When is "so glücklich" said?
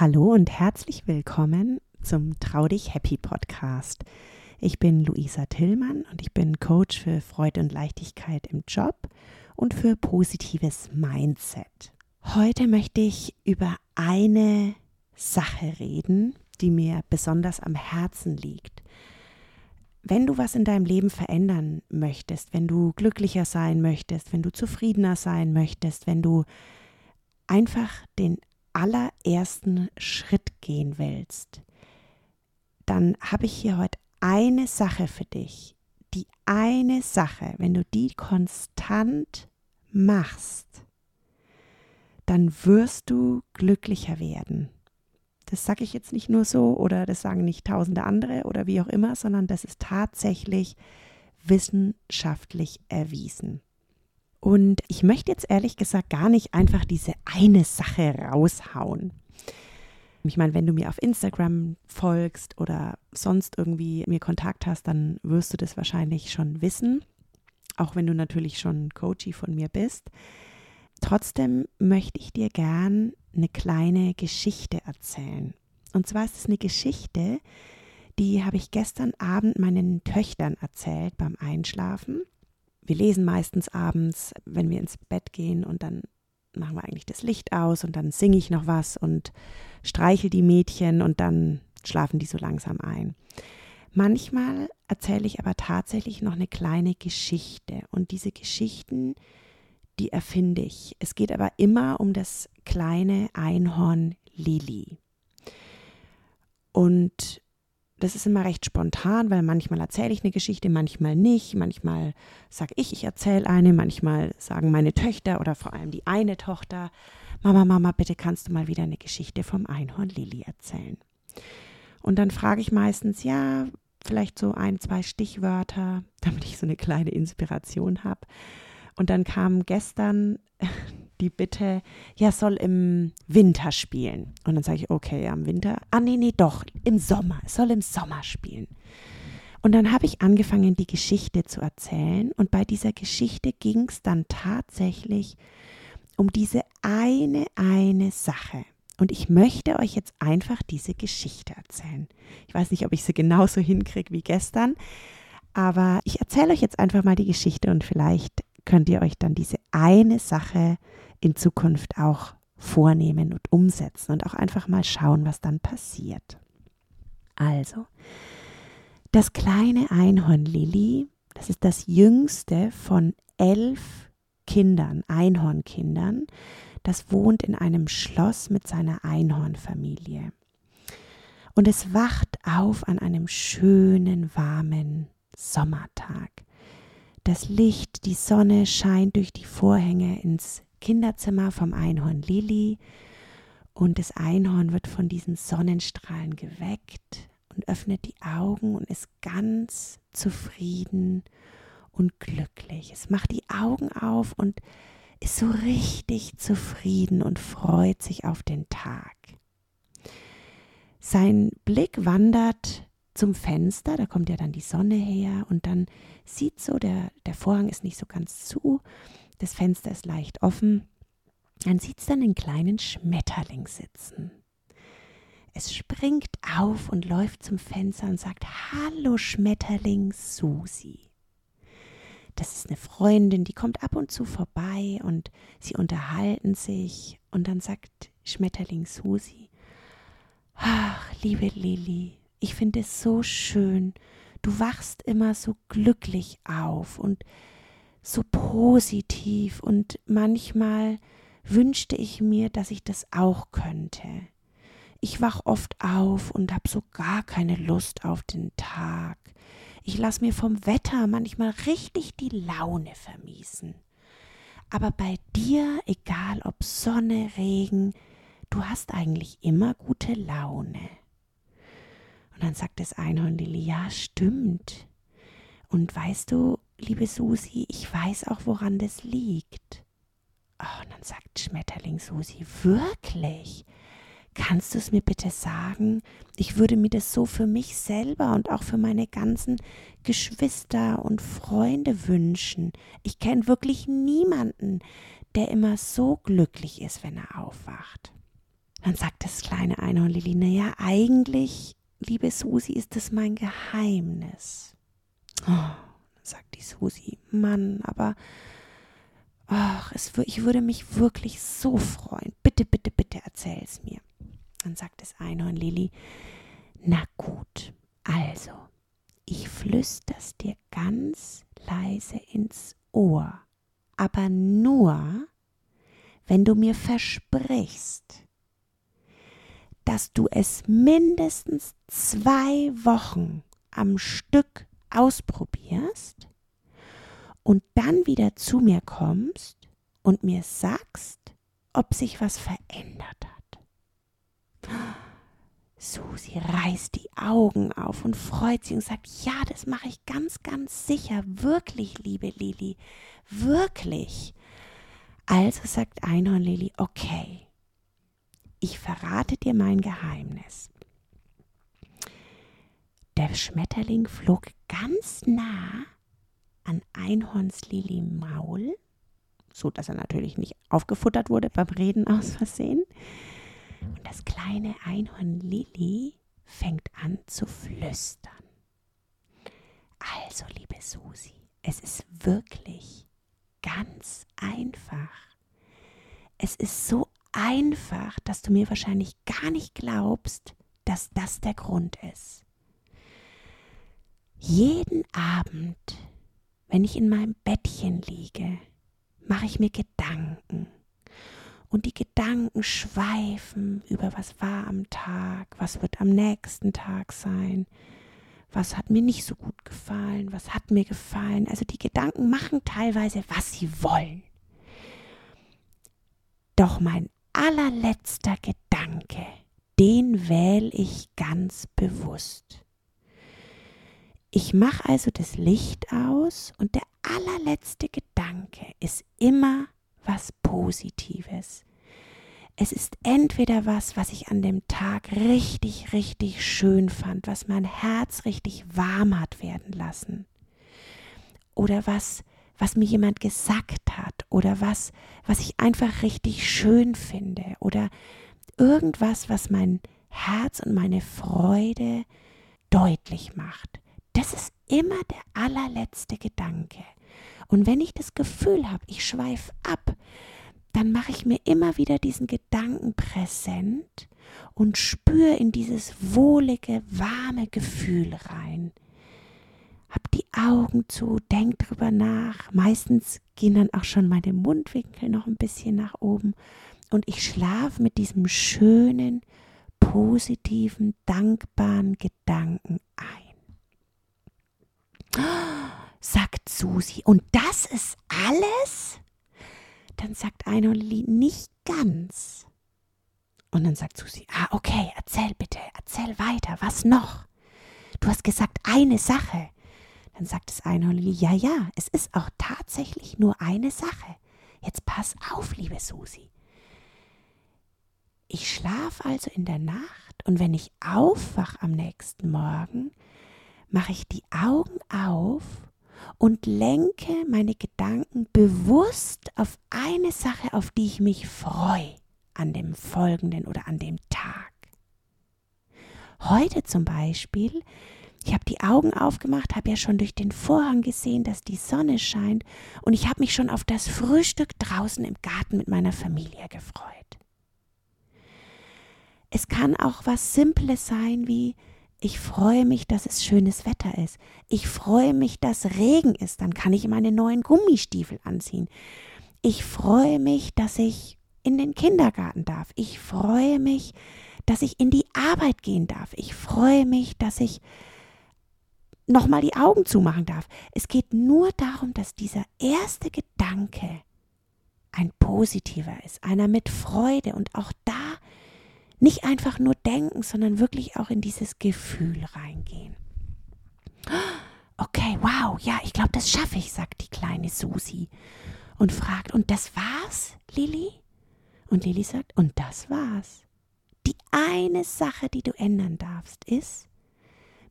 245.34-246.40, 295.76-296.82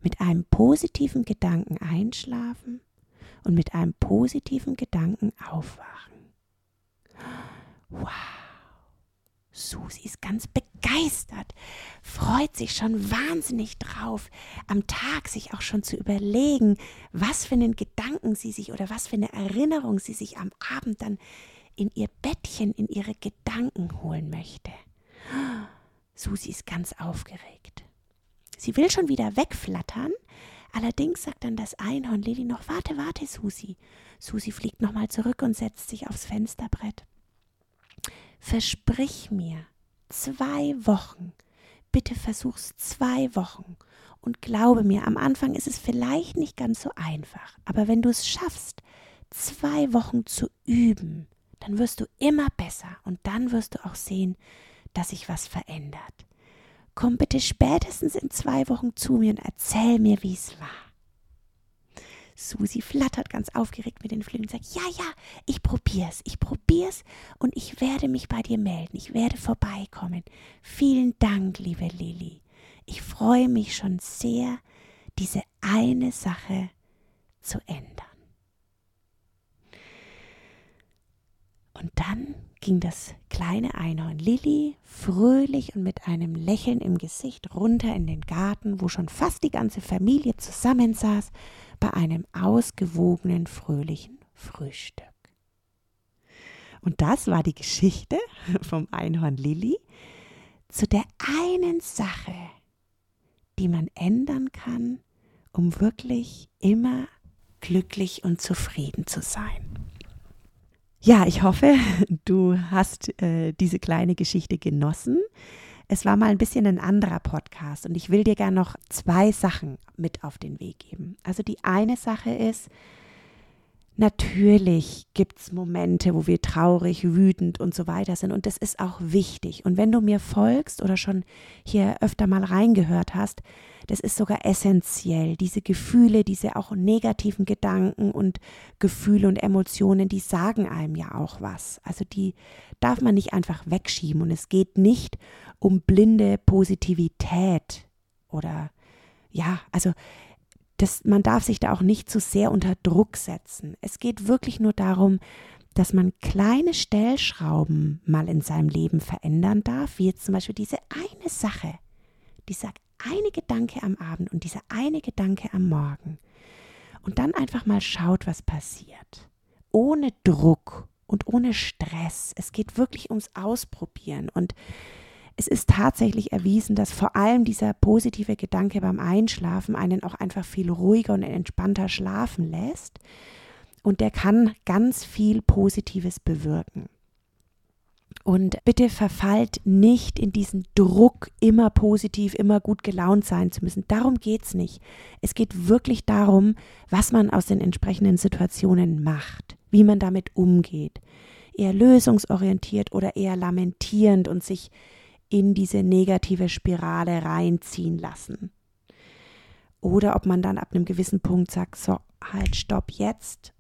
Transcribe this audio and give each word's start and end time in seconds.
mit 0.02 0.22
einem 0.22 0.46
positiven 0.46 1.24
Gedanken 1.26 1.78
einschlafen 1.78 2.82
und 3.44 3.54
mit 3.54 3.74
einem 3.74 3.94
positiven 3.94 4.76
Gedanken 4.76 5.32
aufwachen. 5.50 6.14
Wow. 7.90 8.10
Susi 9.52 10.06
ist 10.06 10.22
ganz 10.22 10.48
begeistert, 10.48 11.54
freut 12.02 12.56
sich 12.56 12.74
schon 12.74 13.12
wahnsinnig 13.12 13.78
drauf, 13.78 14.30
am 14.68 14.88
Tag 14.88 15.28
sich 15.28 15.54
auch 15.54 15.62
schon 15.62 15.84
zu 15.84 15.98
überlegen, 15.98 16.78
was 17.12 17.46
für 17.46 17.56
einen 17.56 17.76
Gedanken 17.76 18.36
sie 18.36 18.54
sich 18.54 18.72
oder 18.72 18.90
was 18.90 19.08
für 19.08 19.18
eine 19.18 19.34
Erinnerung 19.34 20.00
sie 20.00 20.14
sich 20.14 20.38
am 20.38 20.52
Abend 20.78 21.02
dann 21.02 21.18
in 21.76 21.92
ihr 21.94 22.08
Bettchen, 22.22 22.72
in 22.72 22.88
ihre 22.88 23.16
Gedanken 23.16 24.02
holen 24.02 24.30
möchte. 24.30 24.72
Susi 26.16 26.50
ist 26.50 26.66
ganz 26.66 26.94
aufgeregt. 26.94 27.84
Sie 28.60 28.76
will 28.76 28.92
schon 28.92 29.08
wieder 29.08 29.38
wegflattern, 29.38 30.12
allerdings 30.74 31.24
sagt 31.24 31.46
dann 31.46 31.56
das 31.56 31.76
Einhorn 31.76 32.22
Lilly 32.22 32.44
noch: 32.44 32.68
Warte, 32.68 32.98
warte, 32.98 33.26
Susi. 33.26 33.78
Susi 34.20 34.52
fliegt 34.52 34.82
nochmal 34.82 35.08
zurück 35.08 35.42
und 35.44 35.56
setzt 35.56 35.90
sich 35.90 36.10
aufs 36.10 36.26
Fensterbrett. 36.26 37.06
Versprich 38.42 39.32
mir 39.32 39.66
zwei 40.10 40.76
Wochen. 40.86 41.32
Bitte 41.94 42.16
versuch's 42.16 42.76
zwei 42.76 43.34
Wochen. 43.34 43.78
Und 44.20 44.42
glaube 44.42 44.84
mir, 44.84 45.08
am 45.08 45.16
Anfang 45.16 45.56
ist 45.56 45.68
es 45.68 45.78
vielleicht 45.80 46.36
nicht 46.36 46.58
ganz 46.58 46.82
so 46.82 46.92
einfach, 46.96 47.58
aber 47.64 47.88
wenn 47.88 48.02
du 48.02 48.10
es 48.10 48.28
schaffst, 48.28 48.84
zwei 49.30 49.94
Wochen 49.94 50.26
zu 50.26 50.50
üben, 50.66 51.28
dann 51.62 51.78
wirst 51.78 52.02
du 52.02 52.06
immer 52.18 52.48
besser 52.58 52.98
und 53.06 53.20
dann 53.24 53.54
wirst 53.54 53.76
du 53.76 53.86
auch 53.86 53.96
sehen, 53.96 54.36
dass 54.94 55.10
sich 55.10 55.30
was 55.30 55.48
verändert. 55.48 56.26
Komm 57.00 57.16
bitte 57.16 57.40
spätestens 57.40 58.16
in 58.16 58.30
zwei 58.30 58.68
Wochen 58.68 58.94
zu 58.94 59.14
mir 59.14 59.30
und 59.30 59.40
erzähl 59.40 60.00
mir, 60.00 60.22
wie 60.22 60.34
es 60.34 60.60
war. 60.60 62.04
Susi 62.36 62.82
flattert 62.82 63.30
ganz 63.30 63.48
aufgeregt 63.56 64.00
mit 64.04 64.12
den 64.12 64.22
Flügeln 64.22 64.44
und 64.44 64.52
sagt, 64.52 64.76
ja, 64.76 64.82
ja, 64.98 65.10
ich 65.46 65.62
probier's, 65.62 66.20
ich 66.26 66.42
probier's 66.42 67.06
und 67.38 67.56
ich 67.56 67.80
werde 67.80 68.10
mich 68.10 68.28
bei 68.28 68.42
dir 68.42 68.58
melden, 68.58 68.98
ich 68.98 69.14
werde 69.14 69.38
vorbeikommen. 69.38 70.26
Vielen 70.62 71.18
Dank, 71.20 71.60
liebe 71.60 71.88
Lilly. 71.88 72.42
Ich 72.86 73.02
freue 73.02 73.48
mich 73.48 73.78
schon 73.78 74.00
sehr, 74.00 74.60
diese 75.18 75.42
eine 75.62 76.12
Sache 76.12 76.70
zu 77.40 77.60
ändern. 77.66 78.08
Und 81.72 81.92
dann 81.96 82.36
ging 82.70 82.80
das 82.80 83.16
kleine 83.32 83.74
Einhorn 83.74 84.20
Lilly 84.20 84.76
fröhlich 84.84 85.76
und 85.76 85.82
mit 85.82 86.08
einem 86.08 86.36
Lächeln 86.36 86.82
im 86.82 87.00
Gesicht 87.00 87.56
runter 87.56 87.96
in 87.96 88.06
den 88.06 88.22
Garten, 88.22 88.80
wo 88.80 88.88
schon 88.88 89.10
fast 89.10 89.42
die 89.42 89.50
ganze 89.50 89.82
Familie 89.82 90.38
zusammensaß, 90.38 91.32
bei 91.80 91.92
einem 91.96 92.28
ausgewogenen, 92.32 93.48
fröhlichen 93.48 94.20
Frühstück. 94.36 95.08
Und 96.82 97.02
das 97.02 97.26
war 97.26 97.42
die 97.42 97.56
Geschichte 97.56 98.20
vom 98.62 98.88
Einhorn 98.92 99.38
Lilly 99.38 99.80
zu 100.68 100.86
der 100.86 101.06
einen 101.18 101.80
Sache, 101.80 102.36
die 103.58 103.68
man 103.68 103.88
ändern 103.96 104.52
kann, 104.52 105.00
um 105.54 105.82
wirklich 105.82 106.50
immer 106.60 107.08
glücklich 107.62 108.24
und 108.24 108.40
zufrieden 108.40 109.08
zu 109.08 109.24
sein. 109.24 109.79
Ja, 111.10 111.26
ich 111.26 111.42
hoffe, 111.42 111.74
du 112.26 112.56
hast 112.70 113.20
äh, 113.20 113.52
diese 113.54 113.80
kleine 113.80 114.14
Geschichte 114.14 114.60
genossen. 114.60 115.18
Es 115.88 116.06
war 116.06 116.16
mal 116.16 116.28
ein 116.28 116.38
bisschen 116.38 116.68
ein 116.68 116.78
anderer 116.78 117.20
Podcast 117.20 117.88
und 117.88 117.98
ich 117.98 118.12
will 118.12 118.24
dir 118.24 118.36
gerne 118.36 118.56
noch 118.56 118.76
zwei 118.90 119.32
Sachen 119.32 119.80
mit 119.98 120.24
auf 120.24 120.38
den 120.38 120.60
Weg 120.60 120.78
geben. 120.78 121.18
Also 121.24 121.42
die 121.42 121.58
eine 121.64 121.98
Sache 121.98 122.30
ist, 122.30 122.70
Natürlich 124.00 125.08
gibt 125.14 125.42
es 125.42 125.52
Momente, 125.52 126.16
wo 126.16 126.26
wir 126.26 126.42
traurig, 126.42 127.04
wütend 127.04 127.60
und 127.60 127.76
so 127.76 127.86
weiter 127.86 128.16
sind 128.16 128.32
und 128.32 128.46
das 128.46 128.56
ist 128.56 128.80
auch 128.80 129.02
wichtig. 129.02 129.66
Und 129.66 129.76
wenn 129.76 129.92
du 129.92 130.00
mir 130.00 130.22
folgst 130.22 130.82
oder 130.82 130.96
schon 130.96 131.26
hier 131.66 131.98
öfter 132.00 132.26
mal 132.26 132.46
reingehört 132.46 133.14
hast, 133.14 133.42
das 133.88 134.00
ist 134.00 134.16
sogar 134.16 134.46
essentiell. 134.46 135.36
Diese 135.36 135.62
Gefühle, 135.62 136.24
diese 136.24 136.56
auch 136.56 136.72
negativen 136.72 137.44
Gedanken 137.44 138.12
und 138.12 138.40
Gefühle 138.80 139.28
und 139.28 139.36
Emotionen, 139.36 140.08
die 140.08 140.22
sagen 140.22 140.70
einem 140.70 140.96
ja 140.96 141.16
auch 141.16 141.42
was. 141.42 141.82
Also 141.84 142.06
die 142.06 142.36
darf 142.80 143.02
man 143.02 143.16
nicht 143.16 143.34
einfach 143.34 143.64
wegschieben 143.66 144.22
und 144.22 144.32
es 144.32 144.48
geht 144.48 144.78
nicht 144.78 145.18
um 145.60 145.82
blinde 145.82 146.38
Positivität 146.38 147.86
oder 148.30 148.72
ja, 149.30 149.60
also 149.74 149.92
das, 150.82 151.04
man 151.04 151.24
darf 151.24 151.44
sich 151.44 151.60
da 151.60 151.74
auch 151.74 151.82
nicht 151.82 152.10
zu 152.10 152.20
sehr 152.20 152.52
unter 152.52 152.76
Druck 152.84 153.18
setzen. 153.18 153.76
Es 153.82 154.00
geht 154.00 154.28
wirklich 154.28 154.60
nur 154.60 154.74
darum, 154.74 155.20
dass 155.74 155.94
man 155.94 156.14
kleine 156.22 156.74
Stellschrauben 156.74 158.02
mal 158.06 158.28
in 158.28 158.42
seinem 158.42 158.70
Leben 158.70 159.02
verändern 159.02 159.64
darf, 159.64 160.00
wie 160.00 160.08
jetzt 160.08 160.26
zum 160.26 160.34
Beispiel 160.34 160.56
diese 160.56 160.78
eine 160.90 161.30
Sache, 161.30 161.78
dieser 162.48 162.72
eine 162.98 163.32
Gedanke 163.32 163.84
am 163.84 163.96
Abend 163.96 164.32
und 164.32 164.44
dieser 164.44 164.62
eine 164.70 165.02
Gedanke 165.02 165.54
am 165.54 165.70
Morgen. 165.70 166.18
Und 167.02 167.20
dann 167.20 167.34
einfach 167.34 167.66
mal 167.66 167.82
schaut, 167.82 168.26
was 168.26 168.42
passiert. 168.42 169.30
Ohne 169.72 170.10
Druck 170.24 170.88
und 171.08 171.28
ohne 171.28 171.54
Stress. 171.54 172.34
Es 172.36 172.52
geht 172.52 172.78
wirklich 172.78 173.10
ums 173.10 173.30
Ausprobieren. 173.34 174.30
Und 174.30 174.54
es 175.40 175.48
ist 175.48 175.70
tatsächlich 175.70 176.34
erwiesen, 176.34 176.76
dass 176.76 176.92
vor 176.92 177.16
allem 177.16 177.46
dieser 177.46 177.74
positive 177.74 178.36
Gedanke 178.36 178.82
beim 178.82 179.00
Einschlafen 179.00 179.74
einen 179.74 180.04
auch 180.04 180.16
einfach 180.16 180.44
viel 180.44 180.70
ruhiger 180.70 181.14
und 181.14 181.24
entspannter 181.24 181.88
schlafen 181.88 182.52
lässt. 182.52 183.00
Und 183.82 184.02
der 184.02 184.12
kann 184.12 184.52
ganz 184.66 185.06
viel 185.06 185.42
Positives 185.42 186.20
bewirken. 186.20 186.88
Und 188.26 188.58
bitte 188.66 188.90
verfallt 188.90 189.62
nicht 189.64 190.20
in 190.20 190.34
diesen 190.34 190.68
Druck, 190.76 191.30
immer 191.40 191.70
positiv, 191.70 192.34
immer 192.34 192.60
gut 192.60 192.84
gelaunt 192.84 193.24
sein 193.24 193.54
zu 193.54 193.64
müssen. 193.64 193.86
Darum 193.88 194.16
geht 194.16 194.44
es 194.44 194.54
nicht. 194.54 194.82
Es 195.22 195.36
geht 195.36 195.70
wirklich 195.70 196.06
darum, 196.06 196.56
was 196.90 197.14
man 197.14 197.30
aus 197.30 197.46
den 197.46 197.62
entsprechenden 197.62 198.18
Situationen 198.18 199.02
macht, 199.04 199.56
wie 199.72 199.86
man 199.86 200.00
damit 200.00 200.32
umgeht. 200.34 201.00
Eher 201.54 201.72
lösungsorientiert 201.72 202.92
oder 202.92 203.16
eher 203.16 203.38
lamentierend 203.38 204.28
und 204.28 204.44
sich 204.44 204.70
in 205.30 205.54
diese 205.54 205.84
negative 205.84 206.50
Spirale 206.50 207.24
reinziehen 207.24 207.98
lassen. 207.98 208.52
Oder 209.82 210.16
ob 210.16 210.26
man 210.26 210.42
dann 210.42 210.58
ab 210.58 210.70
einem 210.74 210.86
gewissen 210.86 211.22
Punkt 211.22 211.52
sagt, 211.52 211.78
so, 211.78 212.00
halt, 212.22 212.56
stopp, 212.56 212.92
jetzt 212.92 213.54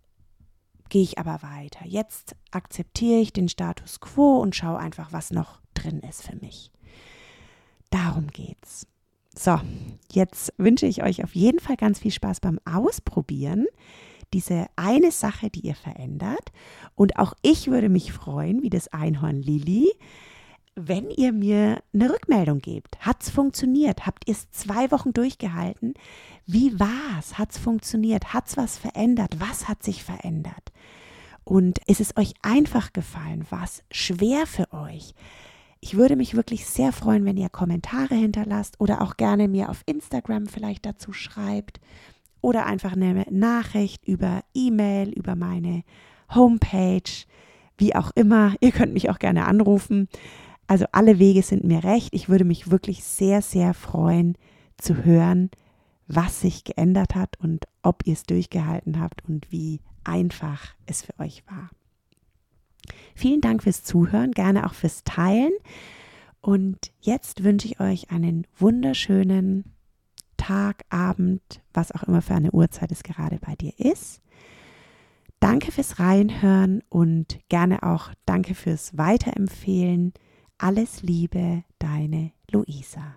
gehe 0.90 1.04
ich 1.04 1.18
aber 1.18 1.42
weiter. 1.44 1.86
Jetzt 1.86 2.36
akzeptiere 2.52 3.22
ich 3.22 3.32
den 3.32 3.48
Status 3.48 4.00
quo 4.00 4.40
und 4.40 4.56
schaue 4.56 4.80
einfach, 4.80 5.14
was 5.14 5.32
noch 5.32 5.62
drin 5.74 6.00
ist 6.00 6.24
für 6.24 6.36
mich. 6.36 6.72
Darum 7.90 8.28
geht's. 8.28 8.88
So, 9.36 9.60
jetzt 10.12 10.54
wünsche 10.58 10.88
ich 10.88 11.04
euch 11.04 11.24
auf 11.24 11.36
jeden 11.36 11.60
Fall 11.60 11.78
ganz 11.78 12.00
viel 12.00 12.12
Spaß 12.12 12.40
beim 12.42 12.60
Ausprobieren. 12.66 13.68
Diese 14.34 14.66
eine 14.76 15.12
Sache, 15.12 15.50
die 15.50 15.62
ihr 15.62 15.76
verändert. 15.76 16.52
Und 16.96 17.18
auch 17.18 17.34
ich 17.42 17.68
würde 17.68 17.90
mich 17.90 18.12
freuen, 18.12 18.62
wie 18.62 18.70
das 18.70 18.90
Einhorn 18.90 19.42
Lilly, 19.42 19.90
wenn 20.88 21.10
ihr 21.10 21.34
mir 21.34 21.82
eine 21.94 22.10
Rückmeldung 22.10 22.60
gebt. 22.60 23.00
Hat 23.00 23.22
es 23.22 23.30
funktioniert? 23.30 24.06
Habt 24.06 24.28
ihr 24.28 24.34
es 24.34 24.50
zwei 24.52 24.92
Wochen 24.92 25.14
durchgehalten? 25.14 25.94
Wie 26.46 26.80
war 26.80 27.20
es? 27.20 27.38
Hat 27.38 27.52
es 27.52 27.58
funktioniert? 27.58 28.34
Hat 28.34 28.48
es 28.48 28.58
was 28.58 28.78
verändert? 28.78 29.40
Was 29.40 29.68
hat 29.68 29.84
sich 29.84 30.04
verändert? 30.04 30.72
Und 31.44 31.80
ist 31.88 32.02
es 32.02 32.16
euch 32.16 32.34
einfach 32.42 32.94
gefallen? 32.94 33.46
War 33.50 33.64
es 33.64 33.84
schwer 33.92 34.46
für 34.46 34.72
euch? 34.72 35.14
Ich 35.82 35.96
würde 35.96 36.16
mich 36.16 36.36
wirklich 36.36 36.66
sehr 36.66 36.92
freuen, 36.92 37.26
wenn 37.26 37.38
ihr 37.38 37.50
Kommentare 37.50 38.16
hinterlasst 38.16 38.80
oder 38.80 39.02
auch 39.02 39.18
gerne 39.18 39.48
mir 39.48 39.70
auf 39.70 39.84
Instagram 39.86 40.48
vielleicht 40.48 40.86
dazu 40.86 41.14
schreibt 41.14 41.80
oder 42.42 42.66
einfach 42.66 42.94
eine 42.94 43.26
Nachricht 43.30 44.06
über 44.06 44.44
E-Mail, 44.54 45.10
über 45.10 45.36
meine 45.36 45.84
Homepage, 46.34 47.10
wie 47.78 47.96
auch 47.96 48.12
immer. 48.16 48.56
Ihr 48.60 48.72
könnt 48.72 48.94
mich 48.94 49.10
auch 49.10 49.20
gerne 49.20 49.46
anrufen. 49.46 50.10
Also 50.70 50.86
alle 50.92 51.18
Wege 51.18 51.42
sind 51.42 51.64
mir 51.64 51.84
recht. 51.84 52.10
Ich 52.14 52.30
würde 52.30 52.46
mich 52.46 52.70
wirklich 52.70 53.04
sehr, 53.04 53.42
sehr 53.42 53.74
freuen 53.74 54.38
zu 54.78 55.04
hören, 55.04 55.50
was 56.06 56.42
sich 56.42 56.64
geändert 56.64 57.16
hat 57.16 57.40
und 57.40 57.66
ob 57.82 58.06
ihr 58.06 58.14
es 58.14 58.22
durchgehalten 58.22 59.00
habt 59.00 59.28
und 59.28 59.52
wie 59.52 59.80
einfach 60.04 60.76
es 60.86 61.02
für 61.02 61.20
euch 61.20 61.44
war. 61.48 61.72
Vielen 63.16 63.42
Dank 63.42 63.64
fürs 63.64 63.84
Zuhören, 63.84 64.30
gerne 64.32 64.64
auch 64.68 64.76
fürs 64.76 65.04
Teilen. 65.04 65.54
Und 66.40 66.92
jetzt 67.02 67.44
wünsche 67.44 67.68
ich 67.68 67.80
euch 67.80 68.12
einen 68.12 68.46
wunderschönen 68.56 69.74
Tag, 70.38 70.86
Abend, 70.90 71.42
was 71.74 71.92
auch 71.92 72.04
immer 72.04 72.22
für 72.22 72.36
eine 72.36 72.52
Uhrzeit 72.52 72.92
es 72.92 73.02
gerade 73.02 73.40
bei 73.40 73.56
dir 73.56 73.74
ist. 73.80 74.22
Danke 75.40 75.72
fürs 75.72 75.98
Reinhören 75.98 76.84
und 76.90 77.40
gerne 77.50 77.82
auch 77.82 78.12
danke 78.28 78.54
fürs 78.54 79.00
Weiterempfehlen. 79.00 80.14
Alles 80.62 81.02
Liebe, 81.04 81.64
deine 81.80 82.34
Luisa. 82.52 83.16